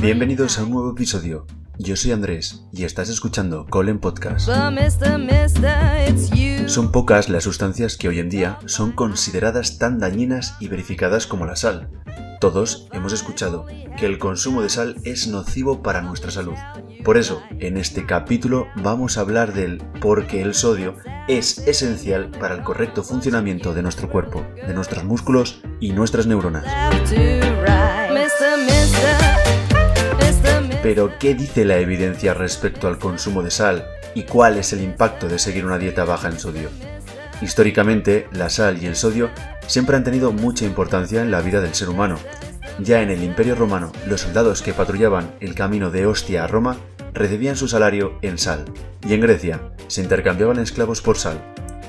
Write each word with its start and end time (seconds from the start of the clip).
Bienvenidos 0.00 0.58
a 0.58 0.64
un 0.64 0.70
nuevo 0.70 0.90
episodio. 0.92 1.46
Yo 1.78 1.96
soy 1.96 2.12
Andrés 2.12 2.64
y 2.72 2.84
estás 2.84 3.08
escuchando 3.08 3.66
Colin 3.68 3.98
Podcast. 3.98 4.46
Son 6.68 6.92
pocas 6.92 7.28
las 7.28 7.44
sustancias 7.44 7.96
que 7.96 8.08
hoy 8.08 8.20
en 8.20 8.30
día 8.30 8.58
son 8.66 8.92
consideradas 8.92 9.78
tan 9.78 9.98
dañinas 9.98 10.56
y 10.60 10.68
verificadas 10.68 11.26
como 11.26 11.46
la 11.46 11.56
sal. 11.56 11.90
Todos 12.40 12.88
hemos 12.92 13.12
escuchado 13.12 13.66
que 13.96 14.06
el 14.06 14.18
consumo 14.18 14.62
de 14.62 14.68
sal 14.68 14.96
es 15.04 15.26
nocivo 15.26 15.82
para 15.82 16.02
nuestra 16.02 16.30
salud. 16.30 16.54
Por 17.04 17.16
eso, 17.16 17.42
en 17.60 17.76
este 17.76 18.06
capítulo 18.06 18.66
vamos 18.76 19.16
a 19.16 19.22
hablar 19.22 19.52
del 19.52 19.78
por 20.00 20.26
qué 20.26 20.42
el 20.42 20.54
sodio 20.54 20.96
es 21.28 21.58
esencial 21.58 22.30
para 22.30 22.54
el 22.54 22.62
correcto 22.62 23.02
funcionamiento 23.02 23.74
de 23.74 23.82
nuestro 23.82 24.08
cuerpo, 24.10 24.44
de 24.66 24.74
nuestros 24.74 25.04
músculos 25.04 25.62
y 25.80 25.92
nuestras 25.92 26.26
neuronas. 26.26 26.64
Pero, 30.82 31.18
¿qué 31.18 31.34
dice 31.34 31.64
la 31.64 31.78
evidencia 31.78 32.34
respecto 32.34 32.88
al 32.88 32.98
consumo 32.98 33.42
de 33.42 33.50
sal 33.50 33.86
y 34.14 34.24
cuál 34.24 34.58
es 34.58 34.72
el 34.72 34.82
impacto 34.82 35.28
de 35.28 35.38
seguir 35.38 35.64
una 35.64 35.78
dieta 35.78 36.04
baja 36.04 36.28
en 36.28 36.38
sodio? 36.38 36.68
Históricamente, 37.40 38.28
la 38.32 38.48
sal 38.48 38.82
y 38.82 38.86
el 38.86 38.94
sodio 38.94 39.30
siempre 39.66 39.96
han 39.96 40.04
tenido 40.04 40.32
mucha 40.32 40.64
importancia 40.64 41.22
en 41.22 41.30
la 41.30 41.40
vida 41.40 41.60
del 41.60 41.74
ser 41.74 41.88
humano. 41.88 42.18
Ya 42.80 43.02
en 43.02 43.10
el 43.10 43.22
Imperio 43.22 43.54
Romano, 43.54 43.92
los 44.06 44.22
soldados 44.22 44.62
que 44.62 44.72
patrullaban 44.72 45.34
el 45.40 45.54
camino 45.54 45.90
de 45.90 46.06
Ostia 46.06 46.44
a 46.44 46.46
Roma 46.46 46.76
recibían 47.12 47.56
su 47.56 47.68
salario 47.68 48.18
en 48.22 48.38
sal, 48.38 48.64
y 49.06 49.14
en 49.14 49.20
Grecia 49.20 49.60
se 49.86 50.02
intercambiaban 50.02 50.58
esclavos 50.58 51.00
por 51.00 51.16
sal. 51.16 51.40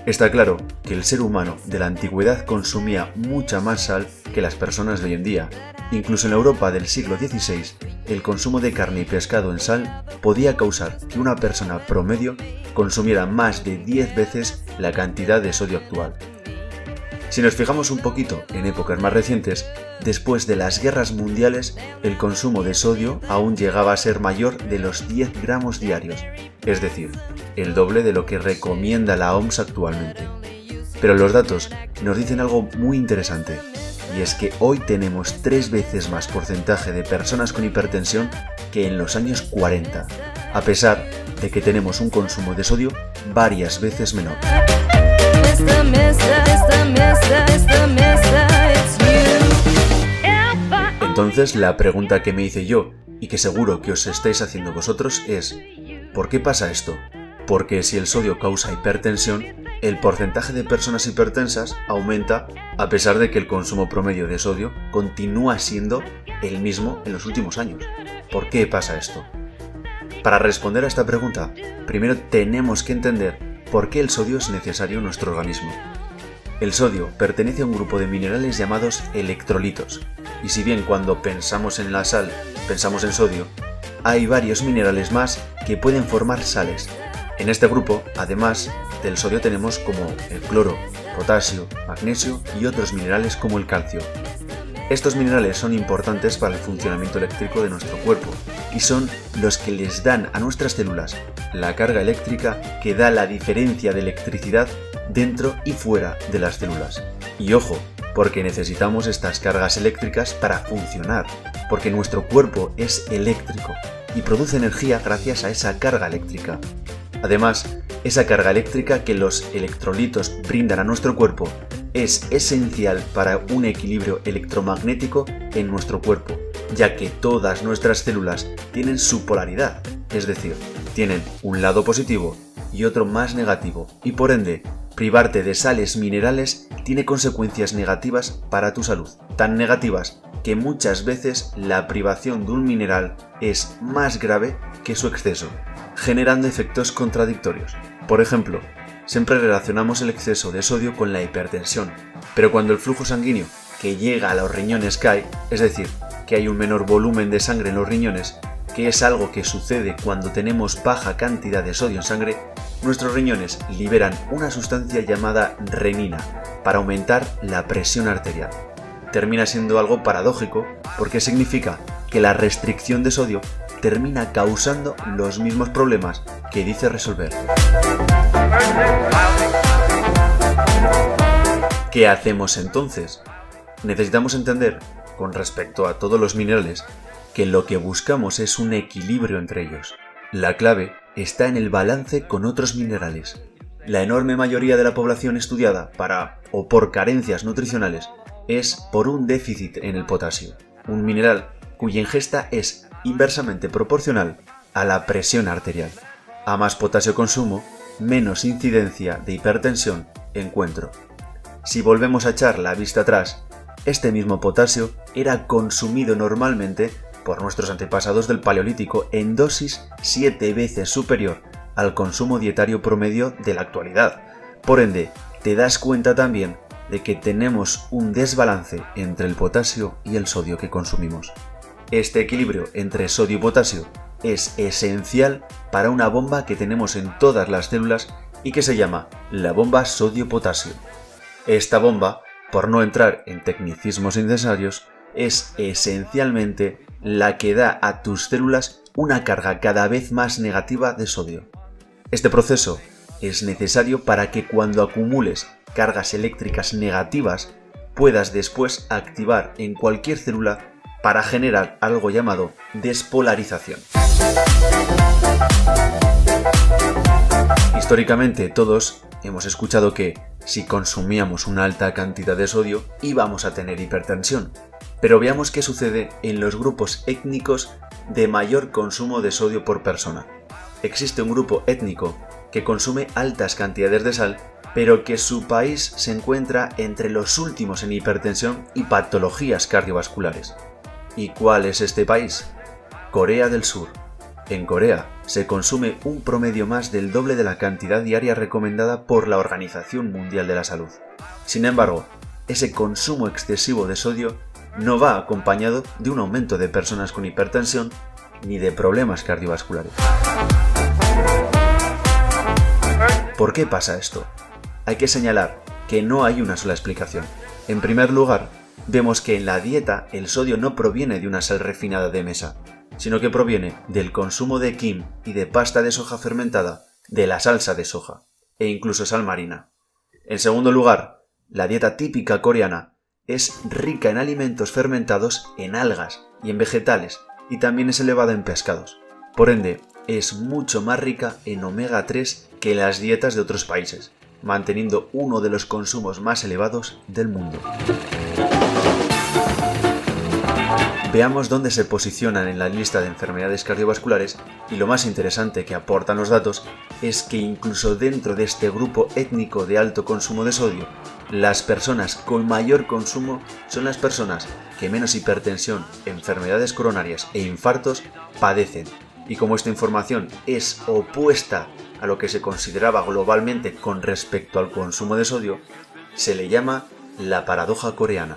Está 0.06 0.30
claro 0.30 0.58
que 0.84 0.94
el 0.94 1.04
ser 1.04 1.22
humano 1.22 1.58
de 1.66 1.80
la 1.80 1.88
antigüedad 1.88 2.46
consumía 2.46 3.12
mucha 3.16 3.60
más 3.60 3.86
sal 3.86 4.08
que 4.36 4.42
las 4.42 4.54
personas 4.54 5.00
de 5.00 5.08
hoy 5.08 5.14
en 5.14 5.24
día. 5.24 5.50
Incluso 5.92 6.28
en 6.28 6.32
la 6.32 6.38
Europa 6.38 6.72
del 6.72 6.86
siglo 6.86 7.18
XVI, 7.18 7.64
el 8.08 8.22
consumo 8.22 8.60
de 8.60 8.72
carne 8.72 9.02
y 9.02 9.06
pescado 9.06 9.52
en 9.52 9.60
sal 9.60 10.04
podía 10.22 10.56
causar 10.58 11.00
que 11.08 11.20
una 11.20 11.36
persona 11.36 11.80
promedio 11.80 12.36
consumiera 12.76 13.26
más 13.26 13.64
de 13.64 13.78
10 13.78 14.16
veces 14.16 14.64
la 14.78 14.92
cantidad 14.92 15.42
de 15.42 15.54
sodio 15.54 15.80
actual. 15.80 16.14
Si 17.30 17.42
nos 17.42 17.56
fijamos 17.56 17.92
un 17.92 18.00
poquito 18.00 18.44
en 18.54 18.66
épocas 18.66 19.02
más 19.02 19.12
recientes, 19.12 19.66
después 20.04 20.48
de 20.48 20.56
las 20.56 20.82
guerras 20.82 21.12
mundiales, 21.12 21.76
el 22.04 22.18
consumo 22.18 22.64
de 22.64 22.74
sodio 22.74 23.20
aún 23.28 23.58
llegaba 23.58 23.94
a 23.94 23.98
ser 23.98 24.20
mayor 24.20 24.58
de 24.58 24.80
los 24.80 25.08
10 25.08 25.42
gramos 25.42 25.80
diarios, 25.80 26.24
es 26.66 26.82
decir, 26.82 27.12
el 27.56 27.74
doble 27.74 28.04
de 28.04 28.14
lo 28.14 28.26
que 28.26 28.38
recomienda 28.38 29.18
la 29.18 29.36
OMS 29.36 29.60
actualmente. 29.60 30.28
Pero 31.02 31.16
los 31.16 31.34
datos 31.34 31.70
nos 32.04 32.16
dicen 32.16 32.40
algo 32.40 32.70
muy 32.78 32.98
interesante, 32.98 33.60
y 34.18 34.22
es 34.22 34.34
que 34.34 34.54
hoy 34.60 34.80
tenemos 34.80 35.42
tres 35.42 35.72
veces 35.72 36.10
más 36.10 36.28
porcentaje 36.28 36.94
de 36.94 37.04
personas 37.04 37.52
con 37.52 37.66
hipertensión 37.66 38.30
que 38.72 38.88
en 38.88 38.98
los 38.98 39.16
años 39.16 39.42
40, 39.42 40.08
a 40.54 40.62
pesar 40.62 41.06
de 41.42 41.50
que 41.50 41.62
tenemos 41.62 42.00
un 42.00 42.10
consumo 42.10 42.54
de 42.54 42.64
sodio 42.64 42.92
varias 43.34 43.82
veces 43.82 44.14
menor. 44.14 44.38
Entonces 51.02 51.56
la 51.56 51.78
pregunta 51.78 52.22
que 52.22 52.34
me 52.34 52.44
hice 52.44 52.66
yo 52.66 52.92
y 53.22 53.28
que 53.28 53.38
seguro 53.38 53.82
que 53.82 53.94
os 53.94 54.06
estáis 54.06 54.42
haciendo 54.42 54.74
vosotros 54.74 55.24
es, 55.28 55.58
¿por 56.14 56.28
qué 56.28 56.42
pasa 56.42 56.70
esto? 56.70 56.98
Porque 57.48 57.84
si 57.84 57.98
el 57.98 58.06
sodio 58.06 58.38
causa 58.38 58.74
hipertensión, 58.74 59.46
el 59.82 59.98
porcentaje 60.00 60.52
de 60.52 60.64
personas 60.64 61.08
hipertensas 61.08 61.78
aumenta 61.88 62.48
a 62.78 62.90
pesar 62.90 63.18
de 63.18 63.32
que 63.32 63.38
el 63.38 63.48
consumo 63.48 63.88
promedio 63.88 64.28
de 64.28 64.40
sodio 64.40 64.74
continúa 64.92 65.58
siendo 65.60 66.04
el 66.42 66.60
mismo 66.60 67.02
en 67.06 67.14
los 67.14 67.26
últimos 67.26 67.58
años. 67.58 67.84
¿Por 68.32 68.50
qué 68.50 68.68
pasa 68.68 68.98
esto? 68.98 69.24
Para 70.22 70.40
responder 70.40 70.84
a 70.84 70.88
esta 70.88 71.06
pregunta, 71.06 71.54
primero 71.88 72.18
tenemos 72.30 72.84
que 72.84 72.94
entender 72.94 73.38
por 73.72 73.90
qué 73.90 74.00
el 74.00 74.10
sodio 74.10 74.38
es 74.38 74.50
necesario 74.50 75.00
en 75.00 75.04
nuestro 75.04 75.32
organismo. 75.32 75.72
El 76.60 76.74
sodio 76.74 77.10
pertenece 77.18 77.64
a 77.64 77.66
un 77.66 77.74
grupo 77.74 78.00
de 78.00 78.08
minerales 78.08 78.58
llamados 78.58 79.04
electrolitos, 79.14 80.02
y 80.44 80.50
si 80.50 80.64
bien 80.64 80.84
cuando 80.84 81.22
pensamos 81.22 81.80
en 81.80 81.92
la 81.92 82.06
sal 82.06 82.32
pensamos 82.68 83.04
en 83.04 83.12
sodio, 83.12 83.46
hay 84.04 84.26
varios 84.26 84.64
minerales 84.64 85.12
más 85.12 85.44
que 85.66 85.78
pueden 85.78 86.06
formar 86.06 86.44
sales. 86.44 86.88
En 87.40 87.50
este 87.50 87.68
grupo, 87.68 88.04
además 88.18 88.72
del 89.04 89.18
sodio 89.18 89.42
tenemos 89.42 89.80
como 89.80 90.08
el 90.30 90.40
cloro, 90.42 90.78
potasio, 91.18 91.68
magnesio 91.88 92.42
y 92.60 92.66
otros 92.66 92.94
minerales 92.94 93.36
como 93.36 93.58
el 93.58 93.66
calcio. 93.66 94.00
Estos 94.90 95.16
minerales 95.16 95.58
son 95.58 95.74
importantes 95.74 96.38
para 96.38 96.56
el 96.56 96.62
funcionamiento 96.62 97.18
eléctrico 97.18 97.64
de 97.64 97.70
nuestro 97.70 97.98
cuerpo 97.98 98.32
y 98.76 98.82
son 98.82 99.10
los 99.42 99.58
que 99.58 99.72
les 99.72 100.04
dan 100.04 100.30
a 100.34 100.40
nuestras 100.40 100.74
células 100.74 101.16
la 101.54 101.76
carga 101.76 102.02
eléctrica 102.02 102.80
que 102.84 102.94
da 102.94 103.10
la 103.10 103.26
diferencia 103.26 103.94
de 103.94 104.02
electricidad 104.02 104.68
dentro 105.10 105.56
y 105.66 105.72
fuera 105.72 106.18
de 106.32 106.40
las 106.40 106.58
células. 106.58 107.02
Y 107.40 107.54
ojo, 107.54 107.80
porque 108.14 108.44
necesitamos 108.44 109.08
estas 109.08 109.40
cargas 109.40 109.78
eléctricas 109.78 110.34
para 110.34 110.60
funcionar, 110.60 111.26
porque 111.70 111.92
nuestro 111.92 112.28
cuerpo 112.28 112.74
es 112.78 113.08
eléctrico 113.12 113.74
y 114.16 114.22
produce 114.22 114.58
energía 114.58 115.02
gracias 115.04 115.44
a 115.44 115.50
esa 115.50 115.80
carga 115.80 116.08
eléctrica. 116.08 116.60
Además, 117.24 117.78
esa 118.04 118.26
carga 118.26 118.52
eléctrica 118.52 119.04
que 119.04 119.14
los 119.14 119.46
electrolitos 119.54 120.34
brindan 120.48 120.80
a 120.80 120.84
nuestro 120.84 121.16
cuerpo 121.16 121.50
es 121.94 122.28
esencial 122.30 123.02
para 123.14 123.38
un 123.52 123.66
equilibrio 123.66 124.20
electromagnético 124.26 125.26
en 125.54 125.68
nuestro 125.68 126.02
cuerpo, 126.02 126.38
ya 126.74 126.96
que 126.96 127.10
todas 127.10 127.64
nuestras 127.64 128.00
células 128.00 128.48
tienen 128.72 128.98
su 128.98 129.26
polaridad, 129.26 129.82
es 130.12 130.26
decir, 130.26 130.56
tienen 130.94 131.22
un 131.44 131.62
lado 131.62 131.84
positivo 131.84 132.38
y 132.72 132.86
otro 132.86 133.06
más 133.06 133.36
negativo, 133.36 133.88
y 134.04 134.14
por 134.14 134.32
ende, 134.32 134.64
privarte 134.96 135.44
de 135.44 135.56
sales 135.56 135.98
minerales 135.98 136.70
tiene 136.84 137.06
consecuencias 137.06 137.74
negativas 137.74 138.42
para 138.50 138.74
tu 138.74 138.84
salud, 138.84 139.10
tan 139.36 139.56
negativas 139.56 140.22
que 140.44 140.56
muchas 140.56 141.06
veces 141.06 141.52
la 141.58 141.88
privación 141.88 142.46
de 142.46 142.52
un 142.52 142.64
mineral 142.64 143.16
es 143.42 143.78
más 143.82 144.20
grave 144.20 144.56
que 144.84 144.96
su 144.96 145.08
exceso, 145.08 145.48
generando 145.96 146.48
efectos 146.48 146.92
contradictorios. 146.92 147.76
Por 148.08 148.22
ejemplo, 148.22 148.62
siempre 149.06 149.40
relacionamos 149.40 150.02
el 150.02 150.10
exceso 150.10 150.52
de 150.52 150.62
sodio 150.62 150.96
con 150.96 151.12
la 151.12 151.24
hipertensión, 151.24 151.92
pero 152.36 152.52
cuando 152.52 152.74
el 152.74 152.80
flujo 152.80 153.06
sanguíneo 153.06 153.48
que 153.82 153.98
llega 153.98 154.32
a 154.32 154.36
los 154.36 154.54
riñones 154.54 154.98
cae, 154.98 155.26
es 155.50 155.60
decir, 155.60 155.88
que 156.26 156.36
hay 156.36 156.48
un 156.48 156.58
menor 156.58 156.86
volumen 156.86 157.30
de 157.30 157.40
sangre 157.40 157.70
en 157.70 157.76
los 157.76 157.88
riñones, 157.88 158.40
que 158.76 158.88
es 158.88 159.04
algo 159.04 159.32
que 159.32 159.44
sucede 159.44 159.96
cuando 160.04 160.32
tenemos 160.32 160.84
baja 160.84 161.18
cantidad 161.18 161.64
de 161.64 161.74
sodio 161.74 161.98
en 161.98 162.04
sangre, 162.04 162.38
nuestros 162.84 163.14
riñones 163.14 163.60
liberan 163.70 164.14
una 164.32 164.52
sustancia 164.52 165.02
llamada 165.02 165.56
renina 165.60 166.18
para 166.64 166.80
aumentar 166.80 167.26
la 167.42 167.68
presión 167.68 168.08
arterial. 168.08 168.50
Termina 169.12 169.46
siendo 169.46 169.80
algo 169.80 170.04
paradójico 170.04 170.66
porque 170.98 171.22
significa 171.22 171.80
que 172.10 172.20
la 172.20 172.34
restricción 172.34 173.04
de 173.04 173.12
sodio 173.12 173.42
termina 173.82 174.32
causando 174.32 174.96
los 175.16 175.40
mismos 175.40 175.70
problemas 175.70 176.24
que 176.52 176.64
dice 176.66 176.90
resolver. 176.90 177.32
¿Qué 181.92 182.08
hacemos 182.08 182.58
entonces? 182.58 183.22
Necesitamos 183.84 184.34
entender, 184.34 184.80
con 185.16 185.34
respecto 185.34 185.88
a 185.88 186.00
todos 186.00 186.20
los 186.20 186.36
minerales, 186.36 186.86
que 187.34 187.46
lo 187.46 187.66
que 187.66 187.78
buscamos 187.78 188.40
es 188.40 188.60
un 188.60 188.74
equilibrio 188.74 189.40
entre 189.40 189.64
ellos. 189.64 189.94
La 190.32 190.58
clave 190.58 190.94
está 191.16 191.48
en 191.48 191.58
el 191.58 191.70
balance 191.70 192.28
con 192.28 192.46
otros 192.46 192.76
minerales. 192.76 193.42
La 193.86 194.02
enorme 194.02 194.36
mayoría 194.36 194.78
de 194.78 194.84
la 194.84 194.94
población 194.94 195.38
estudiada 195.38 195.92
para 195.92 196.40
o 196.52 196.68
por 196.68 196.92
carencias 196.92 197.44
nutricionales 197.44 198.10
es 198.48 198.76
por 198.92 199.08
un 199.08 199.28
déficit 199.28 199.78
en 199.78 199.96
el 199.96 200.06
potasio, 200.06 200.56
un 200.88 201.06
mineral 201.06 201.50
cuya 201.78 202.00
ingesta 202.02 202.48
es 202.52 202.88
inversamente 203.04 203.70
proporcional 203.70 204.38
a 204.74 204.86
la 204.86 205.06
presión 205.06 205.48
arterial. 205.48 205.92
A 206.46 206.58
más 206.58 206.76
potasio 206.76 207.16
consumo, 207.16 207.64
menos 208.00 208.46
incidencia 208.46 209.22
de 209.26 209.34
hipertensión 209.34 210.08
encuentro. 210.34 210.92
Si 211.64 211.82
volvemos 211.82 212.26
a 212.26 212.32
echar 212.32 212.60
la 212.60 212.76
vista 212.76 213.02
atrás, 213.02 213.45
este 213.86 214.12
mismo 214.12 214.40
potasio 214.40 214.92
era 215.14 215.48
consumido 215.48 216.16
normalmente 216.16 216.92
por 217.24 217.42
nuestros 217.42 217.70
antepasados 217.70 218.28
del 218.28 218.40
Paleolítico 218.40 219.08
en 219.12 219.36
dosis 219.36 219.88
7 220.02 220.54
veces 220.54 220.90
superior 220.90 221.42
al 221.76 221.94
consumo 221.94 222.40
dietario 222.40 222.82
promedio 222.82 223.34
de 223.44 223.54
la 223.54 223.62
actualidad. 223.62 224.22
Por 224.62 224.80
ende, 224.80 225.12
te 225.44 225.56
das 225.56 225.78
cuenta 225.78 226.16
también 226.16 226.58
de 226.90 227.02
que 227.02 227.16
tenemos 227.16 227.88
un 227.92 228.14
desbalance 228.14 228.82
entre 228.96 229.28
el 229.28 229.36
potasio 229.36 229.98
y 230.04 230.16
el 230.16 230.28
sodio 230.28 230.58
que 230.58 230.70
consumimos. 230.70 231.34
Este 231.92 232.20
equilibrio 232.20 232.66
entre 232.74 233.10
sodio 233.10 233.38
y 233.38 233.42
potasio 233.42 233.86
es 234.24 234.54
esencial 234.58 235.46
para 235.72 235.90
una 235.90 236.08
bomba 236.08 236.46
que 236.46 236.56
tenemos 236.56 236.96
en 236.96 237.18
todas 237.20 237.50
las 237.50 237.68
células 237.68 238.08
y 238.44 238.52
que 238.52 238.62
se 238.62 238.76
llama 238.76 239.08
la 239.32 239.52
bomba 239.52 239.86
sodio-potasio. 239.86 240.74
Esta 241.48 241.78
bomba 241.78 242.22
por 242.56 242.70
no 242.70 242.82
entrar 242.82 243.22
en 243.26 243.44
tecnicismos 243.44 244.16
innecesarios, 244.16 244.88
es 245.14 245.54
esencialmente 245.58 246.80
la 247.02 247.38
que 247.38 247.54
da 247.54 247.78
a 247.82 248.02
tus 248.02 248.30
células 248.30 248.82
una 248.96 249.26
carga 249.26 249.60
cada 249.60 249.90
vez 249.90 250.14
más 250.14 250.40
negativa 250.40 250.94
de 250.94 251.06
sodio. 251.06 251.44
Este 252.12 252.30
proceso 252.30 252.80
es 253.20 253.44
necesario 253.44 254.06
para 254.06 254.32
que 254.32 254.48
cuando 254.48 254.84
acumules 254.84 255.48
cargas 255.76 256.14
eléctricas 256.14 256.74
negativas 256.74 257.54
puedas 257.94 258.32
después 258.32 258.88
activar 258.90 259.54
en 259.58 259.74
cualquier 259.74 260.18
célula 260.18 260.72
para 261.04 261.24
generar 261.24 261.78
algo 261.82 262.10
llamado 262.10 262.54
despolarización. 262.72 263.82
Históricamente 267.78 268.48
todos 268.48 269.04
hemos 269.24 269.46
escuchado 269.46 269.94
que 269.94 270.14
si 270.46 270.64
consumíamos 270.64 271.48
una 271.48 271.64
alta 271.64 271.94
cantidad 271.94 272.38
de 272.38 272.48
sodio 272.48 272.84
íbamos 273.02 273.46
a 273.46 273.54
tener 273.54 273.80
hipertensión, 273.80 274.52
pero 275.02 275.20
veamos 275.20 275.52
qué 275.52 275.62
sucede 275.62 276.10
en 276.24 276.40
los 276.40 276.56
grupos 276.56 277.04
étnicos 277.08 277.72
de 278.10 278.28
mayor 278.28 278.72
consumo 278.72 279.22
de 279.22 279.32
sodio 279.32 279.66
por 279.66 279.84
persona. 279.84 280.26
Existe 280.84 281.22
un 281.22 281.32
grupo 281.32 281.64
étnico 281.68 282.18
que 282.52 282.64
consume 282.64 283.08
altas 283.16 283.56
cantidades 283.56 284.04
de 284.04 284.14
sal, 284.14 284.38
pero 284.74 285.04
que 285.04 285.18
su 285.18 285.48
país 285.48 285.94
se 285.96 286.12
encuentra 286.12 286.70
entre 286.78 287.10
los 287.10 287.38
últimos 287.38 287.84
en 287.84 287.92
hipertensión 287.92 288.66
y 288.74 288.84
patologías 288.84 289.68
cardiovasculares. 289.68 290.54
¿Y 291.16 291.30
cuál 291.30 291.66
es 291.66 291.82
este 291.82 292.06
país? 292.06 292.46
Corea 293.12 293.50
del 293.50 293.64
Sur. 293.64 294.05
En 294.48 294.68
Corea 294.68 295.08
se 295.26 295.48
consume 295.48 295.98
un 296.04 296.22
promedio 296.22 296.68
más 296.68 296.92
del 296.92 297.12
doble 297.12 297.36
de 297.36 297.44
la 297.44 297.58
cantidad 297.58 298.04
diaria 298.04 298.36
recomendada 298.36 299.08
por 299.08 299.28
la 299.28 299.40
Organización 299.40 300.12
Mundial 300.12 300.48
de 300.48 300.54
la 300.54 300.64
Salud. 300.64 300.90
Sin 301.48 301.66
embargo, 301.66 302.06
ese 302.48 302.72
consumo 302.72 303.28
excesivo 303.28 303.88
de 303.88 303.96
sodio 303.96 304.38
no 304.78 305.00
va 305.00 305.18
acompañado 305.18 305.82
de 305.98 306.12
un 306.12 306.20
aumento 306.20 306.60
de 306.60 306.70
personas 306.70 307.12
con 307.12 307.26
hipertensión 307.26 307.90
ni 308.46 308.60
de 308.60 308.72
problemas 308.72 309.24
cardiovasculares. 309.24 309.92
¿Por 313.36 313.52
qué 313.52 313.66
pasa 313.66 313.98
esto? 313.98 314.28
Hay 314.86 314.98
que 314.98 315.08
señalar 315.08 315.60
que 315.88 316.04
no 316.04 316.24
hay 316.24 316.42
una 316.42 316.56
sola 316.56 316.76
explicación. 316.76 317.26
En 317.68 317.82
primer 317.82 318.12
lugar, 318.12 318.50
vemos 318.88 319.22
que 319.22 319.36
en 319.36 319.46
la 319.46 319.60
dieta 319.60 320.08
el 320.12 320.28
sodio 320.28 320.58
no 320.58 320.76
proviene 320.76 321.20
de 321.20 321.28
una 321.28 321.42
sal 321.42 321.60
refinada 321.60 322.10
de 322.10 322.24
mesa, 322.24 322.58
sino 322.98 323.20
que 323.20 323.30
proviene 323.30 323.76
del 323.88 324.12
consumo 324.12 324.60
de 324.60 324.78
kim 324.78 325.04
y 325.26 325.34
de 325.34 325.46
pasta 325.46 325.82
de 325.82 325.92
soja 325.92 326.18
fermentada, 326.18 326.86
de 327.08 327.28
la 327.28 327.40
salsa 327.40 327.76
de 327.76 327.86
soja, 327.86 328.24
e 328.60 328.68
incluso 328.68 329.06
sal 329.06 329.24
marina. 329.24 329.72
En 330.26 330.40
segundo 330.40 330.72
lugar, 330.72 331.26
la 331.50 331.68
dieta 331.68 331.98
típica 331.98 332.42
coreana 332.42 332.96
es 333.28 333.62
rica 333.70 334.10
en 334.10 334.18
alimentos 334.18 334.72
fermentados 334.72 335.48
en 335.58 335.76
algas 335.76 336.22
y 336.44 336.52
en 336.52 336.58
vegetales, 336.58 337.20
y 337.50 337.60
también 337.60 337.90
es 337.90 338.00
elevada 338.00 338.34
en 338.34 338.44
pescados. 338.44 338.98
Por 339.36 339.50
ende, 339.50 339.82
es 340.08 340.34
mucho 340.34 340.82
más 340.82 341.00
rica 341.00 341.38
en 341.46 341.64
omega 341.64 342.06
3 342.06 342.50
que 342.60 342.76
las 342.76 343.00
dietas 343.00 343.36
de 343.36 343.42
otros 343.42 343.66
países, 343.66 344.12
manteniendo 344.42 345.10
uno 345.14 345.42
de 345.42 345.50
los 345.50 345.66
consumos 345.66 346.22
más 346.22 346.44
elevados 346.44 347.00
del 347.08 347.28
mundo. 347.28 347.60
Veamos 351.16 351.48
dónde 351.48 351.72
se 351.72 351.86
posicionan 351.86 352.50
en 352.50 352.60
la 352.60 352.68
lista 352.68 353.00
de 353.00 353.08
enfermedades 353.08 353.64
cardiovasculares 353.64 354.38
y 354.70 354.76
lo 354.76 354.86
más 354.86 355.06
interesante 355.06 355.64
que 355.64 355.74
aportan 355.74 356.18
los 356.18 356.28
datos 356.28 356.66
es 357.02 357.24
que 357.24 357.38
incluso 357.38 357.96
dentro 357.96 358.36
de 358.36 358.44
este 358.44 358.70
grupo 358.70 359.08
étnico 359.16 359.66
de 359.66 359.78
alto 359.78 360.04
consumo 360.04 360.44
de 360.44 360.52
sodio, 360.52 360.86
las 361.32 361.64
personas 361.64 362.18
con 362.18 362.46
mayor 362.46 362.86
consumo 362.86 363.42
son 363.70 363.86
las 363.86 363.98
personas 363.98 364.46
que 364.78 364.90
menos 364.90 365.16
hipertensión, 365.16 365.86
enfermedades 366.06 366.74
coronarias 366.74 367.30
e 367.34 367.44
infartos 367.44 368.04
padecen. 368.42 368.86
Y 369.30 369.38
como 369.38 369.56
esta 369.56 369.70
información 369.70 370.28
es 370.48 370.82
opuesta 370.86 371.68
a 372.02 372.08
lo 372.08 372.18
que 372.18 372.28
se 372.28 372.42
consideraba 372.42 373.04
globalmente 373.04 373.74
con 373.74 374.02
respecto 374.02 374.60
al 374.60 374.70
consumo 374.70 375.16
de 375.16 375.24
sodio, 375.24 375.62
se 376.14 376.36
le 376.36 376.50
llama 376.50 376.88
la 377.18 377.46
paradoja 377.46 377.96
coreana. 377.96 378.36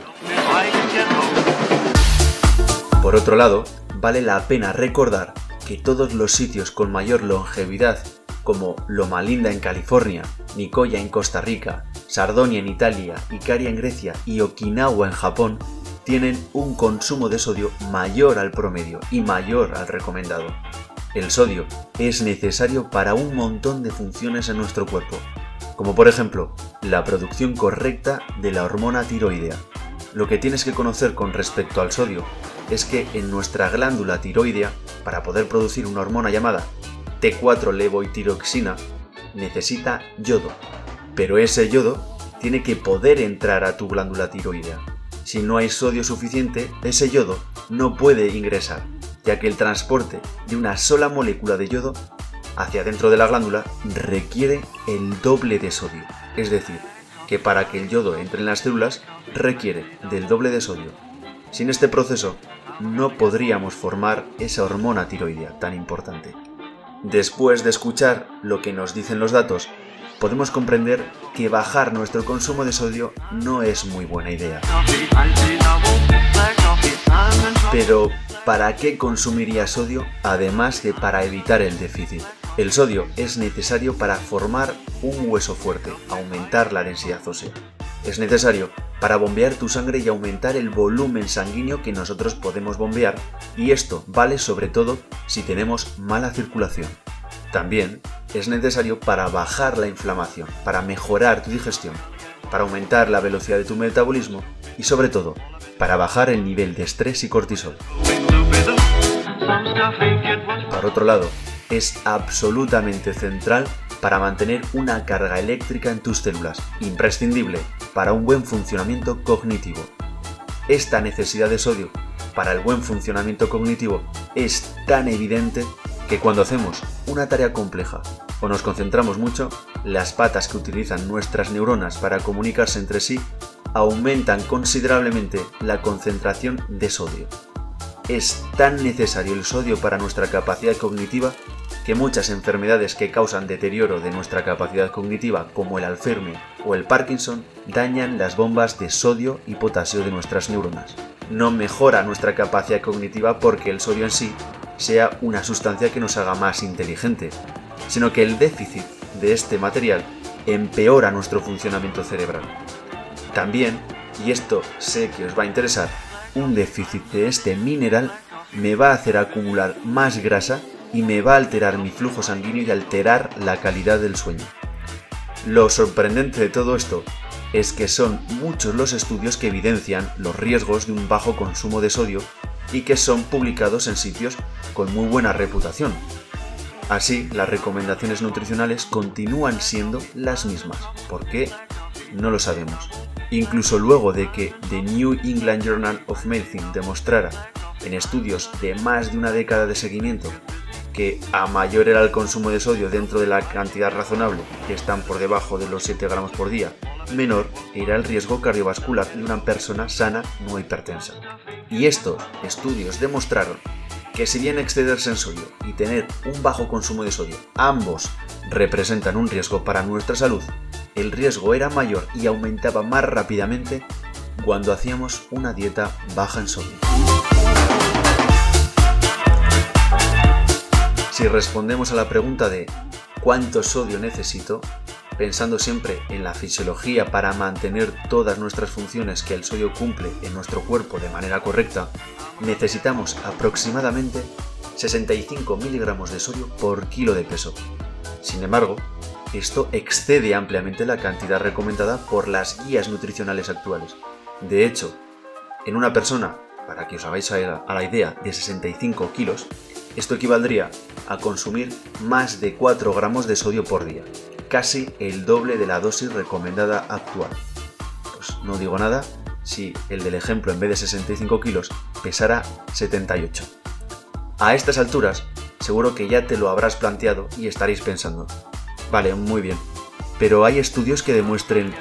Por 3.02 3.14
otro 3.14 3.36
lado, 3.36 3.64
vale 4.00 4.20
la 4.20 4.48
pena 4.48 4.72
recordar 4.72 5.32
que 5.66 5.76
todos 5.76 6.14
los 6.14 6.32
sitios 6.32 6.72
con 6.72 6.90
mayor 6.90 7.22
longevidad, 7.22 7.98
como 8.42 8.74
Loma 8.88 9.22
Linda 9.22 9.52
en 9.52 9.60
California, 9.60 10.22
Nicoya 10.56 10.98
en 10.98 11.08
Costa 11.08 11.40
Rica, 11.40 11.84
Sardonia 12.08 12.58
en 12.58 12.66
Italia, 12.66 13.14
Icaria 13.30 13.70
en 13.70 13.76
Grecia 13.76 14.14
y 14.26 14.40
Okinawa 14.40 15.06
en 15.06 15.12
Japón, 15.12 15.58
tienen 16.04 16.42
un 16.52 16.74
consumo 16.74 17.28
de 17.28 17.38
sodio 17.38 17.70
mayor 17.92 18.38
al 18.38 18.50
promedio 18.50 18.98
y 19.12 19.20
mayor 19.20 19.76
al 19.76 19.86
recomendado. 19.86 20.46
El 21.14 21.30
sodio 21.30 21.66
es 21.98 22.22
necesario 22.22 22.90
para 22.90 23.14
un 23.14 23.34
montón 23.34 23.82
de 23.82 23.90
funciones 23.90 24.48
en 24.48 24.56
nuestro 24.56 24.86
cuerpo, 24.86 25.16
como 25.76 25.94
por 25.94 26.08
ejemplo 26.08 26.54
la 26.82 27.04
producción 27.04 27.54
correcta 27.54 28.22
de 28.42 28.50
la 28.52 28.64
hormona 28.64 29.04
tiroidea. 29.04 29.56
Lo 30.14 30.26
que 30.26 30.38
tienes 30.38 30.64
que 30.64 30.72
conocer 30.72 31.14
con 31.14 31.32
respecto 31.32 31.80
al 31.80 31.92
sodio 31.92 32.24
es 32.70 32.84
que 32.84 33.06
en 33.14 33.30
nuestra 33.30 33.70
glándula 33.70 34.20
tiroidea, 34.20 34.72
para 35.04 35.22
poder 35.22 35.48
producir 35.48 35.86
una 35.86 36.00
hormona 36.00 36.30
llamada 36.30 36.66
T4-levotiroxina, 37.20 38.76
necesita 39.34 40.02
yodo. 40.18 40.52
Pero 41.14 41.38
ese 41.38 41.68
yodo 41.68 42.18
tiene 42.40 42.62
que 42.62 42.76
poder 42.76 43.20
entrar 43.20 43.64
a 43.64 43.76
tu 43.76 43.88
glándula 43.88 44.30
tiroidea. 44.30 44.78
Si 45.24 45.40
no 45.40 45.56
hay 45.56 45.68
sodio 45.68 46.04
suficiente, 46.04 46.70
ese 46.84 47.10
yodo 47.10 47.38
no 47.68 47.96
puede 47.96 48.28
ingresar, 48.28 48.82
ya 49.24 49.38
que 49.38 49.48
el 49.48 49.56
transporte 49.56 50.20
de 50.46 50.56
una 50.56 50.76
sola 50.76 51.08
molécula 51.08 51.56
de 51.56 51.68
yodo 51.68 51.92
hacia 52.56 52.84
dentro 52.84 53.10
de 53.10 53.16
la 53.16 53.26
glándula 53.26 53.64
requiere 53.84 54.60
el 54.86 55.20
doble 55.20 55.58
de 55.58 55.70
sodio. 55.70 56.04
Es 56.36 56.50
decir, 56.50 56.78
que 57.26 57.38
para 57.38 57.68
que 57.68 57.80
el 57.80 57.88
yodo 57.88 58.16
entre 58.16 58.40
en 58.40 58.46
las 58.46 58.60
células 58.60 59.02
requiere 59.34 59.84
del 60.10 60.28
doble 60.28 60.50
de 60.50 60.60
sodio. 60.60 61.07
Sin 61.50 61.70
este 61.70 61.88
proceso, 61.88 62.36
no 62.80 63.16
podríamos 63.16 63.74
formar 63.74 64.26
esa 64.38 64.64
hormona 64.64 65.08
tiroidea 65.08 65.58
tan 65.58 65.74
importante. 65.74 66.34
Después 67.02 67.64
de 67.64 67.70
escuchar 67.70 68.28
lo 68.42 68.60
que 68.60 68.72
nos 68.72 68.94
dicen 68.94 69.18
los 69.18 69.32
datos, 69.32 69.68
podemos 70.20 70.50
comprender 70.50 71.04
que 71.34 71.48
bajar 71.48 71.92
nuestro 71.92 72.24
consumo 72.24 72.64
de 72.64 72.72
sodio 72.72 73.12
no 73.32 73.62
es 73.62 73.86
muy 73.86 74.04
buena 74.04 74.30
idea. 74.30 74.60
Pero, 77.72 78.10
¿para 78.44 78.76
qué 78.76 78.98
consumiría 78.98 79.66
sodio 79.66 80.04
además 80.22 80.82
de 80.82 80.92
para 80.92 81.24
evitar 81.24 81.62
el 81.62 81.78
déficit? 81.78 82.22
El 82.56 82.72
sodio 82.72 83.06
es 83.16 83.38
necesario 83.38 83.96
para 83.96 84.16
formar 84.16 84.74
un 85.00 85.30
hueso 85.30 85.54
fuerte, 85.54 85.92
aumentar 86.10 86.72
la 86.72 86.84
densidad 86.84 87.26
ósea. 87.26 87.52
Es 88.04 88.18
necesario 88.18 88.70
para 89.00 89.16
bombear 89.16 89.54
tu 89.54 89.68
sangre 89.68 89.98
y 89.98 90.08
aumentar 90.08 90.56
el 90.56 90.70
volumen 90.70 91.28
sanguíneo 91.28 91.82
que 91.82 91.92
nosotros 91.92 92.34
podemos 92.34 92.76
bombear, 92.78 93.14
y 93.56 93.70
esto 93.70 94.04
vale 94.06 94.38
sobre 94.38 94.68
todo 94.68 94.98
si 95.26 95.42
tenemos 95.42 95.98
mala 95.98 96.30
circulación. 96.30 96.88
También 97.52 98.00
es 98.34 98.48
necesario 98.48 99.00
para 99.00 99.28
bajar 99.28 99.78
la 99.78 99.86
inflamación, 99.86 100.48
para 100.64 100.82
mejorar 100.82 101.42
tu 101.42 101.50
digestión, 101.50 101.94
para 102.50 102.64
aumentar 102.64 103.08
la 103.08 103.20
velocidad 103.20 103.58
de 103.58 103.64
tu 103.64 103.76
metabolismo 103.76 104.42
y 104.76 104.82
sobre 104.82 105.08
todo 105.08 105.34
para 105.78 105.96
bajar 105.96 106.28
el 106.28 106.44
nivel 106.44 106.74
de 106.74 106.82
estrés 106.82 107.22
y 107.24 107.28
cortisol. 107.28 107.76
Por 110.70 110.86
otro 110.86 111.04
lado, 111.04 111.30
es 111.70 112.00
absolutamente 112.04 113.14
central 113.14 113.66
para 114.00 114.18
mantener 114.18 114.62
una 114.72 115.04
carga 115.04 115.38
eléctrica 115.38 115.90
en 115.90 116.00
tus 116.00 116.18
células, 116.18 116.60
imprescindible 116.80 117.58
para 117.94 118.12
un 118.12 118.24
buen 118.24 118.44
funcionamiento 118.44 119.22
cognitivo. 119.24 119.80
Esta 120.68 121.00
necesidad 121.00 121.48
de 121.48 121.58
sodio 121.58 121.90
para 122.34 122.52
el 122.52 122.60
buen 122.60 122.82
funcionamiento 122.82 123.48
cognitivo 123.48 124.02
es 124.34 124.74
tan 124.86 125.08
evidente 125.08 125.64
que 126.08 126.18
cuando 126.18 126.42
hacemos 126.42 126.82
una 127.06 127.28
tarea 127.28 127.52
compleja 127.52 128.02
o 128.40 128.48
nos 128.48 128.62
concentramos 128.62 129.18
mucho, 129.18 129.48
las 129.84 130.12
patas 130.12 130.48
que 130.48 130.56
utilizan 130.56 131.08
nuestras 131.08 131.50
neuronas 131.50 131.98
para 131.98 132.18
comunicarse 132.20 132.78
entre 132.78 133.00
sí 133.00 133.20
aumentan 133.74 134.42
considerablemente 134.42 135.40
la 135.60 135.82
concentración 135.82 136.62
de 136.68 136.88
sodio. 136.90 137.26
Es 138.08 138.44
tan 138.56 138.82
necesario 138.82 139.34
el 139.34 139.44
sodio 139.44 139.76
para 139.76 139.98
nuestra 139.98 140.28
capacidad 140.28 140.76
cognitiva 140.76 141.32
que 141.88 141.94
muchas 141.94 142.28
enfermedades 142.28 142.94
que 142.94 143.10
causan 143.10 143.46
deterioro 143.46 143.98
de 143.98 144.10
nuestra 144.10 144.44
capacidad 144.44 144.90
cognitiva, 144.90 145.48
como 145.54 145.78
el 145.78 145.84
Alzheimer 145.84 146.36
o 146.66 146.74
el 146.74 146.84
Parkinson, 146.84 147.42
dañan 147.66 148.18
las 148.18 148.36
bombas 148.36 148.78
de 148.78 148.90
sodio 148.90 149.40
y 149.46 149.54
potasio 149.54 150.04
de 150.04 150.10
nuestras 150.10 150.50
neuronas. 150.50 150.94
No 151.30 151.50
mejora 151.50 152.02
nuestra 152.02 152.34
capacidad 152.34 152.82
cognitiva 152.82 153.38
porque 153.38 153.70
el 153.70 153.80
sodio 153.80 154.04
en 154.04 154.10
sí 154.10 154.34
sea 154.76 155.16
una 155.22 155.42
sustancia 155.42 155.90
que 155.90 155.98
nos 155.98 156.18
haga 156.18 156.34
más 156.34 156.62
inteligente, 156.62 157.30
sino 157.88 158.12
que 158.12 158.22
el 158.22 158.38
déficit 158.38 158.84
de 159.22 159.32
este 159.32 159.56
material 159.56 160.04
empeora 160.44 161.10
nuestro 161.10 161.40
funcionamiento 161.40 162.04
cerebral. 162.04 162.42
También 163.32 163.80
y 164.26 164.30
esto 164.30 164.60
sé 164.76 165.08
que 165.08 165.24
os 165.24 165.38
va 165.38 165.44
a 165.44 165.46
interesar, 165.46 165.88
un 166.34 166.54
déficit 166.54 167.02
de 167.12 167.28
este 167.28 167.56
mineral 167.56 168.12
me 168.52 168.74
va 168.74 168.90
a 168.90 168.94
hacer 168.94 169.16
acumular 169.16 169.74
más 169.86 170.18
grasa 170.18 170.60
y 170.92 171.02
me 171.02 171.20
va 171.20 171.34
a 171.34 171.36
alterar 171.36 171.78
mi 171.78 171.90
flujo 171.90 172.22
sanguíneo 172.22 172.62
y 172.62 172.70
alterar 172.70 173.30
la 173.42 173.60
calidad 173.60 173.98
del 173.98 174.16
sueño. 174.16 174.44
Lo 175.46 175.70
sorprendente 175.70 176.40
de 176.40 176.48
todo 176.48 176.76
esto 176.76 177.04
es 177.52 177.72
que 177.72 177.88
son 177.88 178.20
muchos 178.40 178.74
los 178.74 178.92
estudios 178.92 179.36
que 179.36 179.48
evidencian 179.48 180.10
los 180.18 180.36
riesgos 180.36 180.86
de 180.86 180.92
un 180.92 181.08
bajo 181.08 181.36
consumo 181.36 181.80
de 181.80 181.90
sodio 181.90 182.20
y 182.72 182.82
que 182.82 182.96
son 182.96 183.22
publicados 183.22 183.86
en 183.86 183.96
sitios 183.96 184.36
con 184.74 184.92
muy 184.94 185.06
buena 185.06 185.32
reputación. 185.32 185.92
Así, 186.88 187.28
las 187.32 187.48
recomendaciones 187.48 188.22
nutricionales 188.22 188.86
continúan 188.86 189.60
siendo 189.60 190.02
las 190.14 190.46
mismas. 190.46 190.78
¿Por 191.08 191.26
qué? 191.26 191.50
No 192.14 192.30
lo 192.30 192.38
sabemos. 192.38 192.88
Incluso 193.30 193.78
luego 193.78 194.12
de 194.12 194.32
que 194.32 194.54
The 194.70 194.82
New 194.82 195.18
England 195.22 195.62
Journal 195.62 196.02
of 196.06 196.24
Medicine 196.24 196.64
demostrara 196.72 197.30
en 197.84 197.92
estudios 197.92 198.50
de 198.60 198.74
más 198.76 199.12
de 199.12 199.18
una 199.18 199.32
década 199.32 199.66
de 199.66 199.74
seguimiento 199.74 200.30
que 200.98 201.20
a 201.30 201.46
mayor 201.46 201.88
era 201.88 202.02
el 202.02 202.10
consumo 202.10 202.50
de 202.50 202.58
sodio 202.58 202.90
dentro 202.90 203.20
de 203.20 203.28
la 203.28 203.40
cantidad 203.40 203.92
razonable, 203.92 204.40
que 204.66 204.74
están 204.74 205.02
por 205.02 205.20
debajo 205.20 205.56
de 205.56 205.68
los 205.68 205.84
7 205.84 206.08
gramos 206.08 206.32
por 206.32 206.50
día, 206.50 206.72
menor 207.14 207.46
era 207.72 207.94
el 207.94 208.02
riesgo 208.02 208.40
cardiovascular 208.40 209.06
de 209.14 209.22
una 209.22 209.44
persona 209.44 209.88
sana 209.88 210.24
no 210.48 210.58
hipertensa. 210.58 211.14
Y 211.70 211.86
estos 211.86 212.20
estudios 212.42 212.98
demostraron 212.98 213.58
que 214.12 214.26
si 214.26 214.40
bien 214.40 214.58
excederse 214.58 215.10
en 215.10 215.16
sodio 215.16 215.44
y 215.64 215.72
tener 215.74 216.04
un 216.26 216.42
bajo 216.42 216.66
consumo 216.66 217.04
de 217.04 217.12
sodio 217.12 217.36
ambos 217.54 218.10
representan 218.50 219.16
un 219.16 219.28
riesgo 219.28 219.62
para 219.62 219.84
nuestra 219.84 220.16
salud, 220.16 220.42
el 220.96 221.12
riesgo 221.12 221.54
era 221.54 221.70
mayor 221.70 222.08
y 222.16 222.26
aumentaba 222.26 222.82
más 222.82 223.04
rápidamente 223.04 223.84
cuando 224.44 224.72
hacíamos 224.72 225.28
una 225.30 225.52
dieta 225.52 225.92
baja 226.16 226.40
en 226.40 226.48
sodio. 226.48 227.17
Si 231.18 231.26
respondemos 231.26 231.90
a 231.90 231.96
la 231.96 232.08
pregunta 232.08 232.48
de 232.48 232.66
¿cuánto 233.20 233.64
sodio 233.64 233.98
necesito? 233.98 234.60
pensando 235.16 235.58
siempre 235.58 235.98
en 236.10 236.22
la 236.22 236.32
fisiología 236.32 237.06
para 237.06 237.32
mantener 237.32 237.92
todas 238.08 238.38
nuestras 238.38 238.70
funciones 238.70 239.24
que 239.24 239.34
el 239.34 239.42
sodio 239.42 239.72
cumple 239.72 240.12
en 240.22 240.32
nuestro 240.32 240.60
cuerpo 240.60 241.00
de 241.00 241.10
manera 241.10 241.42
correcta, 241.42 241.88
necesitamos 242.38 243.16
aproximadamente 243.24 244.22
65 244.76 245.56
miligramos 245.56 246.12
de 246.12 246.20
sodio 246.20 246.46
por 246.50 246.86
kilo 246.86 247.14
de 247.14 247.24
peso. 247.24 247.52
Sin 248.20 248.44
embargo, 248.44 248.76
esto 249.32 249.68
excede 249.72 250.36
ampliamente 250.36 250.86
la 250.86 250.98
cantidad 250.98 251.40
recomendada 251.40 251.96
por 251.96 252.28
las 252.28 252.64
guías 252.64 252.88
nutricionales 252.88 253.48
actuales. 253.48 253.96
De 254.40 254.64
hecho, 254.64 254.96
en 255.66 255.74
una 255.74 255.92
persona, 255.92 256.36
para 256.68 256.86
que 256.86 256.94
os 256.94 257.04
hagáis 257.04 257.32
a 257.32 257.64
la 257.74 257.82
idea, 257.82 258.14
de 258.22 258.32
65 258.32 259.10
kilos, 259.16 259.48
esto 259.98 260.14
equivaldría 260.14 260.70
a 261.08 261.18
consumir 261.18 261.74
más 262.02 262.40
de 262.40 262.54
4 262.54 262.92
gramos 262.94 263.26
de 263.26 263.34
sodio 263.34 263.64
por 263.64 263.84
día, 263.84 264.04
casi 264.48 264.90
el 265.00 265.26
doble 265.26 265.56
de 265.56 265.66
la 265.66 265.80
dosis 265.80 266.12
recomendada 266.12 266.86
actual. 266.88 267.30
Pues 268.14 268.36
no 268.44 268.56
digo 268.58 268.78
nada 268.78 269.02
si 269.42 269.72
el 269.88 270.04
del 270.04 270.14
ejemplo 270.14 270.52
en 270.52 270.60
vez 270.60 270.70
de 270.70 270.76
65 270.76 271.40
kilos 271.40 271.70
pesara 272.02 272.44
78. 272.72 273.44
A 274.38 274.54
estas 274.54 274.78
alturas, 274.78 275.24
seguro 275.58 275.96
que 275.96 276.08
ya 276.08 276.28
te 276.28 276.36
lo 276.36 276.48
habrás 276.48 276.76
planteado 276.76 277.28
y 277.36 277.48
estaréis 277.48 277.80
pensando, 277.80 278.28
vale, 278.92 279.16
muy 279.16 279.40
bien, 279.42 279.58
pero 280.20 280.44
¿hay 280.44 280.60
estudios 280.60 281.02
que 281.02 281.12
demuestren 281.12 281.74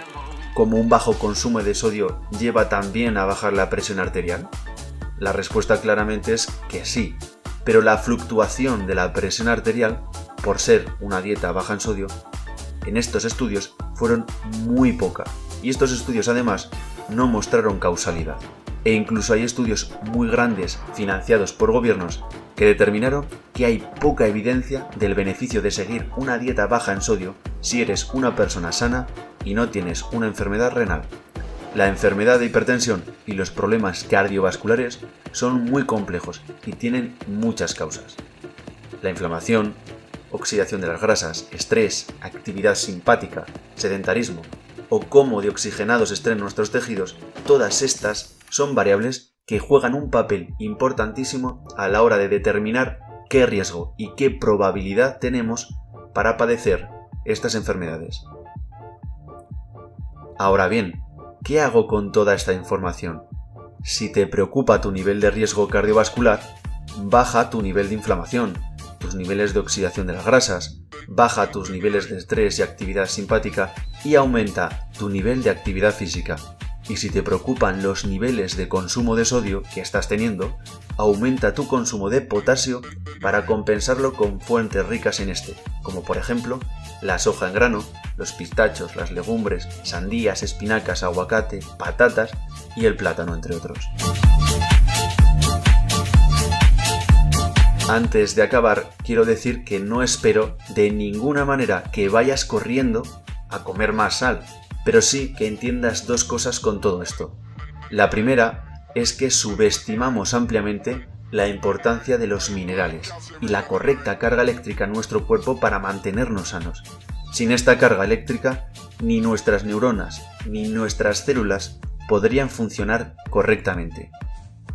cómo 0.56 0.78
un 0.78 0.90
bajo 0.90 1.14
consumo 1.20 1.62
de 1.62 1.76
sodio 1.76 2.20
lleva 2.40 2.68
también 2.68 3.16
a 3.18 3.26
bajar 3.26 3.54
la 3.54 3.70
presión 3.70 4.00
arterial? 4.00 4.50
La 5.20 5.34
respuesta 5.34 5.82
claramente 5.82 6.34
es 6.34 6.48
que 6.70 6.86
sí, 6.86 7.16
pero 7.68 7.82
la 7.82 7.98
fluctuación 7.98 8.88
de 8.88 8.96
la 8.96 9.12
presión 9.12 9.50
arterial, 9.50 10.00
por 10.42 10.58
ser 10.58 10.86
una 11.02 11.22
dieta 11.22 11.52
baja 11.52 11.74
en 11.74 11.82
sodio, 11.82 12.08
en 12.86 12.96
estos 12.96 13.26
estudios 13.26 13.76
fueron 13.94 14.26
muy 14.62 14.94
poca. 14.94 15.26
Y 15.62 15.70
estos 15.70 15.92
estudios 15.92 16.30
además 16.30 16.70
no 17.10 17.28
mostraron 17.28 17.78
causalidad. 17.78 18.38
E 18.86 18.94
incluso 18.94 19.34
hay 19.34 19.44
estudios 19.44 19.92
muy 20.14 20.30
grandes 20.30 20.80
financiados 20.94 21.52
por 21.52 21.74
gobiernos 21.74 22.24
que 22.56 22.64
determinaron 22.64 23.26
que 23.54 23.66
hay 23.66 23.86
poca 24.00 24.28
evidencia 24.28 24.88
del 24.96 25.14
beneficio 25.14 25.62
de 25.62 25.72
seguir 25.72 26.10
una 26.16 26.38
dieta 26.38 26.68
baja 26.68 26.94
en 26.94 27.02
sodio 27.02 27.36
si 27.60 27.82
eres 27.82 28.06
una 28.14 28.34
persona 28.34 28.72
sana 28.72 29.08
y 29.44 29.56
no 29.56 29.68
tienes 29.68 30.04
una 30.14 30.28
enfermedad 30.28 30.72
renal. 30.72 31.02
La 31.76 31.88
enfermedad 31.88 32.40
de 32.40 32.46
hipertensión 32.46 33.04
y 33.26 33.34
los 33.34 33.52
problemas 33.52 34.04
cardiovasculares 34.04 35.00
son 35.32 35.66
muy 35.66 35.86
complejos 35.86 36.42
y 36.66 36.74
tienen 36.74 37.16
muchas 37.28 37.76
causas. 37.76 38.16
La 39.02 39.10
inflamación, 39.10 39.76
oxidación 40.32 40.82
de 40.82 40.88
las 40.88 41.02
grasas, 41.02 41.48
estrés, 41.52 42.08
actividad 42.22 42.76
simpática, 42.76 43.46
sedentarismo 43.76 44.42
o 44.90 45.02
cómo 45.02 45.42
de 45.42 45.50
oxigenados 45.50 46.12
estén 46.12 46.40
nuestros 46.40 46.72
tejidos, 46.72 47.18
todas 47.46 47.82
estas 47.82 48.38
son 48.50 48.74
variables 48.74 49.36
que 49.46 49.60
juegan 49.60 49.94
un 49.94 50.10
papel 50.10 50.56
importantísimo 50.60 51.64
a 51.78 51.88
la 51.88 52.02
hora 52.02 52.18
de 52.18 52.30
determinar 52.30 53.00
qué 53.30 53.46
riesgo 53.46 53.94
y 53.98 54.14
qué 54.16 54.32
probabilidad 54.32 55.20
tenemos 55.20 55.76
para 56.14 56.38
padecer 56.38 56.88
estas 57.26 57.56
enfermedades. 57.56 58.24
Ahora 60.40 60.68
bien, 60.68 61.02
¿Qué 61.44 61.62
hago 61.62 61.88
con 61.88 62.12
toda 62.12 62.34
esta 62.34 62.54
información? 62.54 63.24
Si 63.84 64.12
te 64.12 64.28
preocupa 64.28 64.82
tu 64.82 64.92
nivel 64.92 65.22
de 65.22 65.32
riesgo 65.32 65.68
cardiovascular, 65.68 66.42
baja 67.04 67.50
tu 67.50 67.62
nivel 67.62 67.90
de 67.90 67.96
inflamación, 67.96 68.58
tus 69.00 69.16
niveles 69.16 69.54
de 69.54 69.60
oxidación 69.60 70.08
de 70.08 70.14
las 70.14 70.26
grasas, 70.26 70.82
baja 71.08 71.52
tus 71.52 71.70
niveles 71.70 72.10
de 72.10 72.18
estrés 72.18 72.60
y 72.60 72.64
actividad 72.64 73.08
simpática 73.08 73.74
y 74.04 74.16
aumenta 74.16 74.90
tu 74.98 75.10
nivel 75.10 75.44
de 75.44 75.52
actividad 75.52 75.94
física. 75.94 76.36
Y 76.90 76.98
si 76.98 77.10
te 77.10 77.22
preocupan 77.22 77.84
los 77.84 78.06
niveles 78.06 78.56
de 78.56 78.70
consumo 78.70 79.16
de 79.16 79.26
sodio 79.26 79.64
que 79.74 79.82
estás 79.82 80.08
teniendo, 80.08 80.58
aumenta 80.96 81.54
tu 81.54 81.68
consumo 81.68 82.10
de 82.10 82.22
potasio 82.22 82.82
para 83.22 83.46
compensarlo 83.46 84.14
con 84.14 84.40
fuentes 84.40 84.86
ricas 84.86 85.20
en 85.20 85.30
este, 85.30 85.54
como 85.84 86.04
por 86.04 86.18
ejemplo 86.18 86.60
la 87.02 87.20
soja 87.20 87.48
en 87.48 87.54
grano, 87.54 87.84
los 88.16 88.32
pistachos, 88.32 88.96
las 88.96 89.12
legumbres, 89.12 89.68
sandías, 89.84 90.44
espinacas, 90.44 91.04
aguacate, 91.04 91.60
patatas 91.78 92.32
y 92.76 92.86
el 92.86 92.96
plátano, 92.96 93.36
entre 93.36 93.56
otros. 93.56 93.80
Antes 97.90 98.36
de 98.36 98.44
acabar, 98.44 98.90
quiero 99.06 99.24
decir 99.24 99.64
que 99.64 99.80
no 99.80 100.04
espero 100.04 100.58
de 100.70 100.92
ninguna 100.92 101.46
manera 101.46 101.84
que 101.92 102.10
vayas 102.10 102.44
corriendo 102.44 103.04
a 103.50 103.64
comer 103.64 103.94
más 103.94 104.18
sal, 104.18 104.44
pero 104.88 105.02
sí 105.02 105.34
que 105.34 105.48
entiendas 105.48 106.08
dos 106.08 106.24
cosas 106.24 106.62
con 106.62 106.80
todo 106.80 107.04
esto. 107.04 107.38
La 107.90 108.10
primera 108.10 108.86
es 108.96 109.12
que 109.12 109.32
subestimamos 109.32 110.34
ampliamente 110.34 111.10
la 111.30 111.50
importancia 111.50 112.18
de 112.18 112.26
los 112.26 112.52
minerales 112.52 113.14
y 113.42 113.50
la 113.50 113.68
correcta 113.68 114.18
carga 114.18 114.44
eléctrica 114.44 114.86
en 114.86 114.94
nuestro 114.94 115.28
cuerpo 115.28 115.60
para 115.60 115.80
mantenernos 115.80 116.48
sanos. 116.48 116.84
Sin 117.34 117.52
esta 117.52 117.78
carga 117.78 118.06
eléctrica, 118.06 118.72
ni 119.02 119.20
nuestras 119.20 119.66
neuronas 119.66 120.26
ni 120.46 120.70
nuestras 120.70 121.26
células 121.26 121.82
podrían 122.08 122.50
funcionar 122.50 123.18
correctamente. 123.30 124.10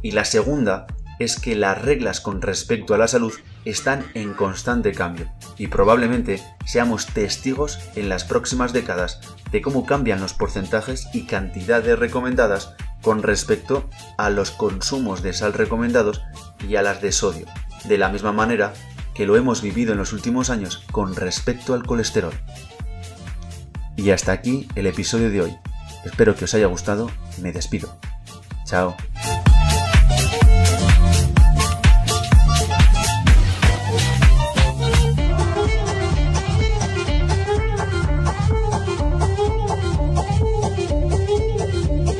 Y 0.02 0.11
la 0.11 0.26
segunda 0.26 0.88
es 1.21 1.40
que 1.40 1.57
las 1.57 1.81
reglas 1.81 2.21
con 2.21 2.42
respecto 2.42 2.92
a 2.92 2.99
la 2.99 3.09
salud 3.09 3.33
están 3.64 4.04
en 4.14 4.35
constante 4.35 4.92
cambio 4.92 5.31
y 5.57 5.69
probablemente 5.69 6.42
seamos 6.64 7.07
testigos 7.07 7.78
en 7.95 8.09
las 8.09 8.25
próximas 8.25 8.73
décadas 8.73 9.21
de 9.50 9.62
cómo 9.62 9.87
cambian 9.87 10.21
los 10.21 10.35
porcentajes 10.35 11.09
y 11.12 11.26
cantidades 11.26 11.99
recomendadas 11.99 12.75
con 13.02 13.23
respecto 13.23 13.88
a 14.16 14.31
los 14.31 14.50
consumos 14.50 15.23
de 15.23 15.33
sal 15.33 15.52
recomendados 15.52 16.23
y 16.66 16.76
a 16.76 16.83
las 16.83 17.02
de 17.02 17.12
sodio, 17.12 17.47
de 17.85 17.99
la 17.99 18.09
misma 18.09 18.33
manera 18.33 18.73
que 19.14 19.26
lo 19.26 19.37
hemos 19.37 19.62
vivido 19.62 19.92
en 19.92 19.99
los 19.99 20.12
últimos 20.12 20.50
años 20.50 20.85
con 20.90 21.14
respecto 21.14 21.75
al 21.75 21.85
colesterol. 21.85 22.33
Y 23.97 24.11
hasta 24.11 24.33
aquí 24.33 24.69
el 24.75 24.87
episodio 24.87 25.31
de 25.31 25.42
hoy. 25.42 25.57
Espero 26.04 26.35
que 26.35 26.47
os 26.47 26.54
haya 26.54 26.66
gustado. 26.66 27.11
Me 27.40 27.52
despido. 27.52 27.97
Chao. 28.64 28.97